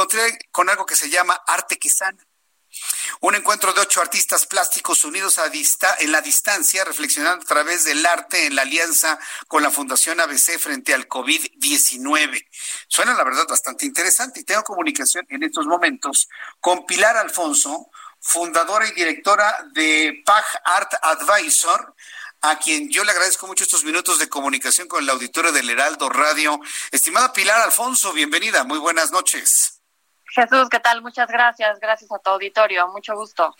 Encontré 0.00 0.38
con 0.50 0.70
algo 0.70 0.86
que 0.86 0.96
se 0.96 1.10
llama 1.10 1.42
Arte 1.46 1.78
Quizana. 1.78 2.26
Un 3.20 3.34
encuentro 3.34 3.74
de 3.74 3.82
ocho 3.82 4.00
artistas 4.00 4.46
plásticos 4.46 5.04
unidos 5.04 5.38
a 5.38 5.50
dista 5.50 5.94
en 5.98 6.10
la 6.12 6.22
distancia, 6.22 6.84
reflexionando 6.84 7.44
a 7.44 7.46
través 7.48 7.84
del 7.84 8.06
arte 8.06 8.46
en 8.46 8.54
la 8.54 8.62
alianza 8.62 9.18
con 9.46 9.62
la 9.62 9.70
Fundación 9.70 10.20
ABC 10.20 10.58
frente 10.58 10.94
al 10.94 11.06
COVID-19. 11.06 12.46
Suena, 12.88 13.12
la 13.14 13.24
verdad, 13.24 13.46
bastante 13.46 13.84
interesante 13.84 14.40
y 14.40 14.44
tengo 14.44 14.62
comunicación 14.62 15.26
en 15.28 15.42
estos 15.42 15.66
momentos 15.66 16.28
con 16.60 16.86
Pilar 16.86 17.18
Alfonso, 17.18 17.90
fundadora 18.20 18.88
y 18.88 18.92
directora 18.92 19.66
de 19.72 20.22
PAG 20.24 20.44
Art 20.64 20.92
Advisor, 21.02 21.94
a 22.40 22.58
quien 22.58 22.88
yo 22.88 23.04
le 23.04 23.10
agradezco 23.10 23.46
mucho 23.46 23.64
estos 23.64 23.84
minutos 23.84 24.18
de 24.18 24.30
comunicación 24.30 24.88
con 24.88 25.02
el 25.02 25.10
auditorio 25.10 25.52
del 25.52 25.68
Heraldo 25.68 26.08
Radio. 26.08 26.58
Estimada 26.90 27.34
Pilar 27.34 27.60
Alfonso, 27.60 28.14
bienvenida, 28.14 28.64
muy 28.64 28.78
buenas 28.78 29.10
noches. 29.10 29.79
Jesús, 30.30 30.68
¿qué 30.70 30.80
tal? 30.80 31.02
Muchas 31.02 31.28
gracias, 31.28 31.78
gracias 31.80 32.10
a 32.12 32.18
tu 32.18 32.30
auditorio, 32.30 32.88
mucho 32.88 33.14
gusto. 33.14 33.54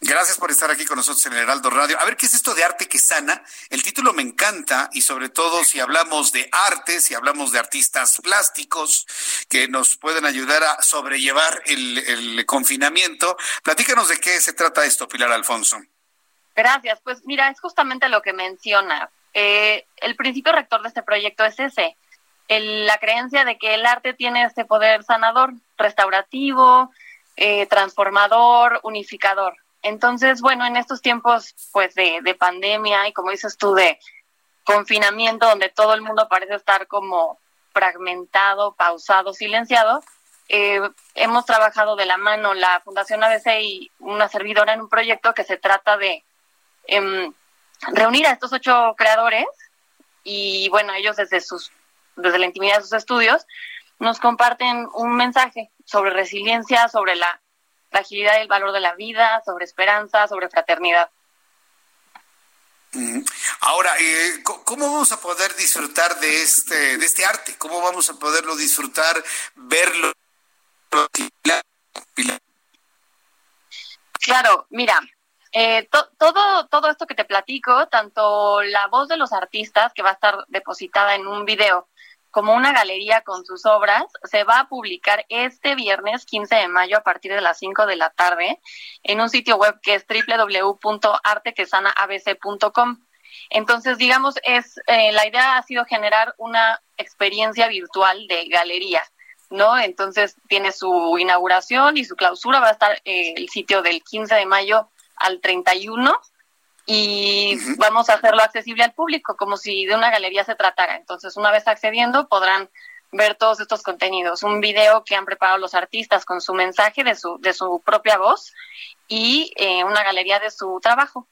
Gracias 0.00 0.38
por 0.38 0.50
estar 0.50 0.70
aquí 0.70 0.84
con 0.84 0.96
nosotros 0.96 1.26
en 1.26 1.32
el 1.32 1.40
Heraldo 1.40 1.70
Radio. 1.70 1.98
A 1.98 2.04
ver, 2.04 2.16
¿qué 2.16 2.26
es 2.26 2.34
esto 2.34 2.54
de 2.54 2.62
arte 2.62 2.86
que 2.86 2.98
sana? 2.98 3.42
El 3.68 3.82
título 3.82 4.12
me 4.12 4.22
encanta 4.22 4.88
y 4.92 5.02
sobre 5.02 5.28
todo 5.28 5.64
si 5.64 5.80
hablamos 5.80 6.30
de 6.30 6.48
arte, 6.52 7.00
si 7.00 7.14
hablamos 7.14 7.50
de 7.50 7.58
artistas 7.58 8.20
plásticos 8.22 9.06
que 9.48 9.66
nos 9.66 9.96
pueden 9.96 10.24
ayudar 10.24 10.62
a 10.62 10.82
sobrellevar 10.82 11.62
el, 11.66 11.98
el 11.98 12.46
confinamiento. 12.46 13.36
Platícanos 13.64 14.08
de 14.08 14.18
qué 14.18 14.40
se 14.40 14.52
trata 14.52 14.84
esto, 14.84 15.08
Pilar 15.08 15.32
Alfonso. 15.32 15.78
Gracias. 16.54 17.00
Pues 17.02 17.24
mira, 17.24 17.48
es 17.50 17.60
justamente 17.60 18.08
lo 18.08 18.22
que 18.22 18.32
menciona. 18.32 19.10
Eh, 19.34 19.84
el 19.96 20.16
principio 20.16 20.52
rector 20.52 20.82
de 20.82 20.88
este 20.88 21.02
proyecto 21.02 21.44
es 21.44 21.58
ese, 21.58 21.96
la 22.48 22.98
creencia 22.98 23.44
de 23.44 23.58
que 23.58 23.74
el 23.74 23.86
arte 23.86 24.14
tiene 24.14 24.44
este 24.44 24.64
poder 24.64 25.04
sanador, 25.04 25.52
restaurativo, 25.76 26.90
eh, 27.36 27.66
transformador, 27.66 28.80
unificador. 28.82 29.54
Entonces, 29.82 30.40
bueno, 30.40 30.66
en 30.66 30.76
estos 30.76 31.02
tiempos 31.02 31.54
pues 31.72 31.94
de, 31.94 32.20
de 32.22 32.34
pandemia 32.34 33.06
y 33.06 33.12
como 33.12 33.30
dices 33.30 33.56
tú, 33.56 33.74
de 33.74 33.98
confinamiento, 34.64 35.46
donde 35.46 35.68
todo 35.68 35.94
el 35.94 36.02
mundo 36.02 36.26
parece 36.28 36.54
estar 36.54 36.86
como 36.86 37.38
fragmentado, 37.72 38.74
pausado, 38.74 39.32
silenciado, 39.32 40.02
eh, 40.48 40.80
hemos 41.14 41.44
trabajado 41.44 41.94
de 41.96 42.06
la 42.06 42.16
mano 42.16 42.54
la 42.54 42.80
Fundación 42.80 43.22
ABC 43.22 43.60
y 43.60 43.90
una 43.98 44.28
servidora 44.28 44.72
en 44.72 44.80
un 44.80 44.88
proyecto 44.88 45.34
que 45.34 45.44
se 45.44 45.58
trata 45.58 45.96
de 45.98 46.24
Em, 46.88 47.32
reunir 47.92 48.26
a 48.26 48.32
estos 48.32 48.50
ocho 48.54 48.94
creadores 48.96 49.46
y 50.24 50.70
bueno, 50.70 50.94
ellos 50.94 51.16
desde 51.16 51.42
sus 51.42 51.70
desde 52.18 52.38
la 52.38 52.46
intimidad 52.46 52.76
de 52.76 52.82
sus 52.82 52.92
estudios 52.92 53.46
nos 53.98 54.20
comparten 54.20 54.88
un 54.94 55.16
mensaje 55.16 55.70
sobre 55.84 56.10
resiliencia, 56.10 56.88
sobre 56.88 57.16
la 57.16 57.40
fragilidad 57.90 58.38
y 58.38 58.42
el 58.42 58.48
valor 58.48 58.72
de 58.72 58.80
la 58.80 58.94
vida, 58.94 59.42
sobre 59.44 59.64
esperanza, 59.64 60.28
sobre 60.28 60.48
fraternidad. 60.48 61.10
Ahora, 63.60 63.92
eh, 63.98 64.42
¿cómo 64.42 64.90
vamos 64.92 65.12
a 65.12 65.20
poder 65.20 65.54
disfrutar 65.56 66.18
de 66.20 66.42
este, 66.42 66.96
de 66.96 67.04
este 67.04 67.24
arte? 67.24 67.56
¿Cómo 67.58 67.82
vamos 67.82 68.08
a 68.08 68.14
poderlo 68.14 68.56
disfrutar, 68.56 69.22
verlo? 69.54 70.12
Claro, 74.20 74.66
mira, 74.70 75.00
eh, 75.52 75.88
todo, 76.18 76.66
todo 76.68 76.88
esto 76.88 77.06
que 77.06 77.14
te 77.14 77.24
platico, 77.24 77.88
tanto 77.88 78.62
la 78.62 78.86
voz 78.88 79.08
de 79.08 79.16
los 79.16 79.32
artistas, 79.32 79.92
que 79.94 80.02
va 80.02 80.10
a 80.10 80.14
estar 80.14 80.44
depositada 80.48 81.14
en 81.14 81.26
un 81.26 81.44
video, 81.44 81.88
como 82.30 82.54
una 82.54 82.72
galería 82.72 83.22
con 83.22 83.44
sus 83.44 83.66
obras, 83.66 84.04
se 84.24 84.44
va 84.44 84.60
a 84.60 84.68
publicar 84.68 85.26
este 85.28 85.74
viernes 85.74 86.24
15 86.24 86.54
de 86.54 86.68
mayo 86.68 86.98
a 86.98 87.02
partir 87.02 87.32
de 87.32 87.40
las 87.40 87.58
5 87.58 87.86
de 87.86 87.96
la 87.96 88.10
tarde 88.10 88.60
en 89.02 89.20
un 89.20 89.28
sitio 89.28 89.56
web 89.56 89.80
que 89.82 89.94
es 89.94 90.06
www.artequesanaabc.com. 90.06 93.00
Entonces, 93.50 93.98
digamos, 93.98 94.36
es 94.42 94.80
eh, 94.86 95.12
la 95.12 95.26
idea 95.26 95.56
ha 95.56 95.62
sido 95.62 95.84
generar 95.84 96.34
una 96.38 96.80
experiencia 96.96 97.68
virtual 97.68 98.26
de 98.26 98.48
galería, 98.48 99.02
¿no? 99.50 99.78
Entonces, 99.78 100.36
tiene 100.48 100.72
su 100.72 101.16
inauguración 101.18 101.96
y 101.96 102.04
su 102.04 102.16
clausura, 102.16 102.60
va 102.60 102.68
a 102.68 102.72
estar 102.72 103.00
eh, 103.04 103.34
el 103.36 103.48
sitio 103.48 103.82
del 103.82 104.02
15 104.02 104.34
de 104.34 104.46
mayo 104.46 104.90
al 105.16 105.40
31 105.40 106.20
y 106.90 107.58
vamos 107.76 108.08
a 108.08 108.14
hacerlo 108.14 108.42
accesible 108.42 108.82
al 108.82 108.94
público, 108.94 109.36
como 109.36 109.58
si 109.58 109.84
de 109.84 109.94
una 109.94 110.10
galería 110.10 110.42
se 110.42 110.54
tratara. 110.54 110.96
Entonces, 110.96 111.36
una 111.36 111.52
vez 111.52 111.68
accediendo, 111.68 112.28
podrán 112.28 112.70
ver 113.12 113.34
todos 113.34 113.60
estos 113.60 113.82
contenidos. 113.82 114.42
Un 114.42 114.62
video 114.62 115.04
que 115.04 115.14
han 115.14 115.26
preparado 115.26 115.58
los 115.58 115.74
artistas 115.74 116.24
con 116.24 116.40
su 116.40 116.54
mensaje 116.54 117.04
de 117.04 117.14
su, 117.14 117.36
de 117.40 117.52
su 117.52 117.82
propia 117.84 118.16
voz 118.16 118.54
y 119.06 119.52
eh, 119.56 119.84
una 119.84 120.02
galería 120.02 120.40
de 120.40 120.50
su 120.50 120.80
trabajo. 120.82 121.28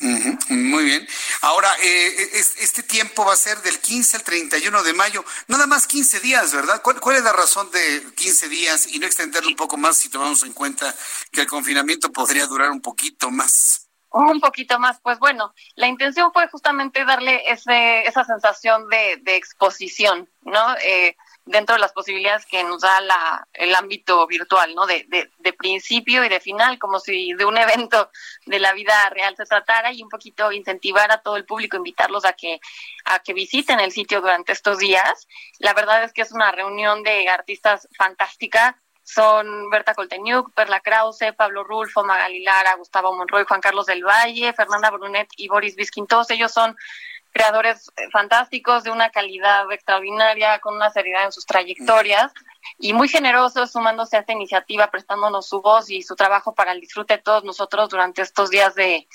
Muy 0.00 0.84
bien. 0.84 1.06
Ahora, 1.42 1.72
eh, 1.80 2.30
este 2.58 2.82
tiempo 2.82 3.24
va 3.24 3.32
a 3.32 3.36
ser 3.36 3.62
del 3.62 3.78
15 3.78 4.16
al 4.16 4.24
31 4.24 4.82
de 4.82 4.92
mayo, 4.92 5.24
nada 5.46 5.68
más 5.68 5.86
15 5.86 6.18
días, 6.18 6.52
¿verdad? 6.52 6.82
¿Cuál, 6.82 7.00
¿Cuál, 7.00 7.16
es 7.16 7.22
la 7.22 7.32
razón 7.32 7.70
de 7.70 8.04
15 8.16 8.48
días 8.48 8.88
y 8.88 8.98
no 8.98 9.06
extenderlo 9.06 9.48
un 9.48 9.56
poco 9.56 9.76
más 9.76 9.96
si 9.96 10.08
tomamos 10.08 10.42
en 10.42 10.52
cuenta 10.52 10.92
que 11.30 11.42
el 11.42 11.46
confinamiento 11.46 12.10
podría 12.10 12.46
durar 12.46 12.72
un 12.72 12.82
poquito 12.82 13.30
más? 13.30 13.85
Un 14.10 14.40
poquito 14.40 14.78
más, 14.78 15.00
pues 15.02 15.18
bueno, 15.18 15.52
la 15.74 15.88
intención 15.88 16.32
fue 16.32 16.48
justamente 16.48 17.04
darle 17.04 17.42
ese, 17.50 18.02
esa 18.06 18.24
sensación 18.24 18.88
de, 18.88 19.20
exposición, 19.26 20.30
¿no? 20.42 20.74
Eh, 20.82 21.16
dentro 21.44 21.74
de 21.74 21.80
las 21.80 21.92
posibilidades 21.92 22.46
que 22.46 22.64
nos 22.64 22.82
da 22.82 23.00
la, 23.00 23.46
el 23.52 23.74
ámbito 23.74 24.26
virtual, 24.26 24.74
¿no? 24.74 24.86
De, 24.86 25.04
de, 25.08 25.30
de, 25.38 25.52
principio 25.52 26.24
y 26.24 26.28
de 26.28 26.40
final, 26.40 26.78
como 26.78 26.98
si 26.98 27.34
de 27.34 27.44
un 27.44 27.56
evento 27.58 28.10
de 28.46 28.58
la 28.58 28.72
vida 28.72 29.08
real 29.10 29.36
se 29.36 29.44
tratara 29.44 29.92
y 29.92 30.02
un 30.02 30.08
poquito 30.08 30.50
incentivar 30.50 31.10
a 31.12 31.20
todo 31.22 31.36
el 31.36 31.44
público, 31.44 31.76
invitarlos 31.76 32.24
a 32.24 32.32
que, 32.32 32.60
a 33.04 33.18
que 33.18 33.32
visiten 33.32 33.80
el 33.80 33.92
sitio 33.92 34.20
durante 34.20 34.52
estos 34.52 34.78
días. 34.78 35.28
La 35.58 35.74
verdad 35.74 36.04
es 36.04 36.12
que 36.12 36.22
es 36.22 36.32
una 36.32 36.52
reunión 36.52 37.02
de 37.02 37.28
artistas 37.28 37.88
fantástica. 37.96 38.80
Son 39.06 39.70
Berta 39.70 39.94
Colteniuk, 39.94 40.52
Perla 40.52 40.80
Krause, 40.80 41.32
Pablo 41.36 41.62
Rulfo, 41.62 42.02
Magali 42.02 42.42
Lara, 42.42 42.74
Gustavo 42.74 43.14
Monroy, 43.14 43.44
Juan 43.44 43.60
Carlos 43.60 43.86
del 43.86 44.04
Valle, 44.04 44.52
Fernanda 44.52 44.90
Brunet 44.90 45.28
y 45.36 45.46
Boris 45.46 45.76
Biskin. 45.76 46.08
Todos 46.08 46.28
ellos 46.30 46.50
son 46.50 46.76
creadores 47.30 47.92
eh, 47.96 48.08
fantásticos 48.10 48.82
de 48.82 48.90
una 48.90 49.10
calidad 49.10 49.70
extraordinaria, 49.70 50.58
con 50.58 50.74
una 50.74 50.90
seriedad 50.90 51.24
en 51.24 51.30
sus 51.30 51.46
trayectorias 51.46 52.32
y 52.78 52.94
muy 52.94 53.06
generosos 53.06 53.70
sumándose 53.70 54.16
a 54.16 54.20
esta 54.20 54.32
iniciativa, 54.32 54.90
prestándonos 54.90 55.46
su 55.46 55.62
voz 55.62 55.88
y 55.88 56.02
su 56.02 56.16
trabajo 56.16 56.52
para 56.56 56.72
el 56.72 56.80
disfrute 56.80 57.18
de 57.18 57.22
todos 57.22 57.44
nosotros 57.44 57.88
durante 57.88 58.22
estos 58.22 58.50
días 58.50 58.74
de, 58.74 59.06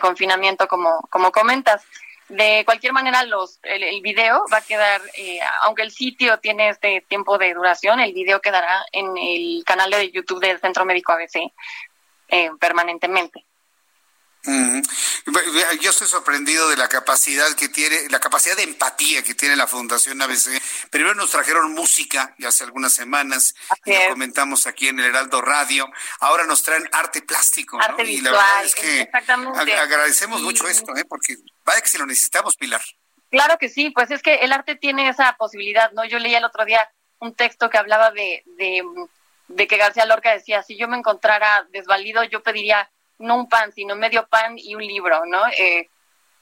confinamiento, 0.00 0.66
como, 0.68 1.02
como 1.10 1.30
comentas. 1.30 1.84
De 2.28 2.62
cualquier 2.64 2.92
manera, 2.92 3.22
los, 3.24 3.60
el, 3.62 4.00
video 4.00 4.44
va 4.52 4.58
a 4.58 4.62
quedar, 4.62 5.00
eh, 5.18 5.40
aunque 5.62 5.82
el 5.82 5.90
sitio 5.90 6.38
tiene 6.38 6.70
este 6.70 7.04
tiempo 7.06 7.36
de 7.36 7.52
duración, 7.52 8.00
el 8.00 8.14
video 8.14 8.40
quedará 8.40 8.84
en 8.92 9.16
el 9.16 9.62
canal 9.64 9.90
de 9.90 10.10
YouTube 10.10 10.40
del 10.40 10.58
Centro 10.58 10.84
Médico 10.86 11.12
ABC 11.12 11.52
eh, 12.28 12.50
permanentemente. 12.58 13.44
Yo 14.46 15.90
estoy 15.90 16.06
sorprendido 16.06 16.68
de 16.68 16.76
la 16.76 16.88
capacidad 16.88 17.50
que 17.54 17.68
tiene, 17.68 18.08
la 18.10 18.20
capacidad 18.20 18.56
de 18.56 18.64
empatía 18.64 19.22
que 19.22 19.34
tiene 19.34 19.56
la 19.56 19.66
Fundación 19.66 20.20
ABC. 20.20 20.60
Primero 20.90 21.14
nos 21.14 21.30
trajeron 21.30 21.72
música, 21.72 22.34
ya 22.38 22.48
hace 22.48 22.64
algunas 22.64 22.92
semanas, 22.92 23.54
lo 23.86 24.10
comentamos 24.10 24.66
aquí 24.66 24.88
en 24.88 24.98
el 24.98 25.06
Heraldo 25.06 25.40
Radio. 25.40 25.88
Ahora 26.20 26.44
nos 26.44 26.62
traen 26.62 26.88
arte 26.92 27.22
plástico, 27.22 27.80
arte 27.80 28.04
Y 28.04 28.20
la 28.20 28.32
verdad 28.32 28.64
es 28.64 28.74
que 28.74 29.08
agradecemos 29.78 30.42
mucho 30.42 30.68
esto, 30.68 30.94
¿eh? 30.96 31.04
porque 31.08 31.36
vaya 31.64 31.80
que 31.80 31.88
si 31.88 31.98
lo 31.98 32.06
necesitamos, 32.06 32.56
Pilar. 32.56 32.82
Claro 33.30 33.56
que 33.58 33.68
sí, 33.68 33.90
pues 33.90 34.10
es 34.10 34.22
que 34.22 34.36
el 34.36 34.52
arte 34.52 34.76
tiene 34.76 35.08
esa 35.08 35.34
posibilidad, 35.36 35.90
¿no? 35.92 36.04
Yo 36.04 36.18
leí 36.18 36.34
el 36.34 36.44
otro 36.44 36.64
día 36.64 36.88
un 37.18 37.34
texto 37.34 37.70
que 37.70 37.78
hablaba 37.78 38.10
de, 38.10 38.42
de, 38.58 38.82
de 39.48 39.66
que 39.66 39.76
García 39.76 40.04
Lorca 40.06 40.32
decía, 40.32 40.62
si 40.62 40.76
yo 40.76 40.86
me 40.86 40.98
encontrara 40.98 41.66
desvalido, 41.70 42.22
yo 42.24 42.42
pediría 42.42 42.90
no 43.18 43.36
un 43.36 43.48
pan, 43.48 43.72
sino 43.72 43.96
medio 43.96 44.26
pan 44.26 44.58
y 44.58 44.74
un 44.74 44.86
libro, 44.86 45.24
¿no? 45.26 45.46
Eh, 45.58 45.88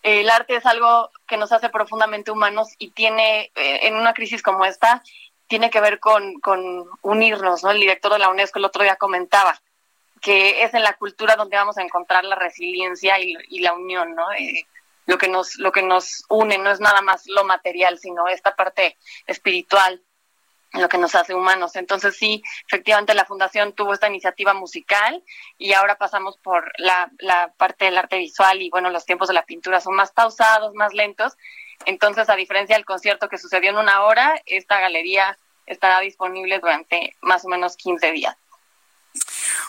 el 0.02 0.30
arte 0.30 0.56
es 0.56 0.66
algo 0.66 1.10
que 1.26 1.36
nos 1.36 1.52
hace 1.52 1.68
profundamente 1.68 2.30
humanos 2.30 2.68
y 2.78 2.90
tiene, 2.90 3.52
eh, 3.54 3.80
en 3.82 3.94
una 3.94 4.14
crisis 4.14 4.42
como 4.42 4.64
esta, 4.64 5.02
tiene 5.46 5.70
que 5.70 5.80
ver 5.80 6.00
con, 6.00 6.40
con 6.40 6.84
unirnos, 7.02 7.62
¿no? 7.62 7.70
El 7.70 7.80
director 7.80 8.12
de 8.12 8.18
la 8.18 8.30
UNESCO 8.30 8.58
el 8.58 8.64
otro 8.64 8.82
día 8.82 8.96
comentaba 8.96 9.60
que 10.20 10.62
es 10.62 10.72
en 10.72 10.84
la 10.84 10.94
cultura 10.94 11.34
donde 11.36 11.56
vamos 11.56 11.76
a 11.76 11.82
encontrar 11.82 12.24
la 12.24 12.36
resiliencia 12.36 13.18
y, 13.18 13.58
la 13.58 13.74
unión, 13.74 14.14
¿no? 14.14 14.32
Eh, 14.32 14.66
lo 15.06 15.18
que 15.18 15.28
nos 15.28 15.56
lo 15.56 15.72
que 15.72 15.82
nos 15.82 16.24
une 16.28 16.58
no 16.58 16.70
es 16.70 16.78
nada 16.78 17.02
más 17.02 17.26
lo 17.26 17.44
material, 17.44 17.98
sino 17.98 18.28
esta 18.28 18.54
parte 18.54 18.96
espiritual, 19.26 20.00
lo 20.74 20.88
que 20.88 20.98
nos 20.98 21.14
hace 21.14 21.34
humanos. 21.34 21.76
Entonces 21.76 22.16
sí, 22.16 22.42
efectivamente 22.66 23.14
la 23.14 23.24
fundación 23.24 23.72
tuvo 23.72 23.92
esta 23.92 24.08
iniciativa 24.08 24.54
musical 24.54 25.22
y 25.58 25.72
ahora 25.72 25.96
pasamos 25.96 26.38
por 26.38 26.72
la, 26.78 27.10
la 27.18 27.52
parte 27.56 27.86
del 27.86 27.98
arte 27.98 28.18
visual 28.18 28.62
y 28.62 28.70
bueno, 28.70 28.90
los 28.90 29.04
tiempos 29.04 29.28
de 29.28 29.34
la 29.34 29.44
pintura 29.44 29.80
son 29.80 29.94
más 29.94 30.12
pausados, 30.12 30.74
más 30.74 30.94
lentos. 30.94 31.36
Entonces, 31.84 32.28
a 32.28 32.36
diferencia 32.36 32.76
del 32.76 32.84
concierto 32.84 33.28
que 33.28 33.38
sucedió 33.38 33.70
en 33.70 33.76
una 33.76 34.02
hora, 34.02 34.40
esta 34.46 34.80
galería 34.80 35.36
estará 35.66 36.00
disponible 36.00 36.58
durante 36.58 37.16
más 37.20 37.44
o 37.44 37.48
menos 37.48 37.76
15 37.76 38.12
días. 38.12 38.36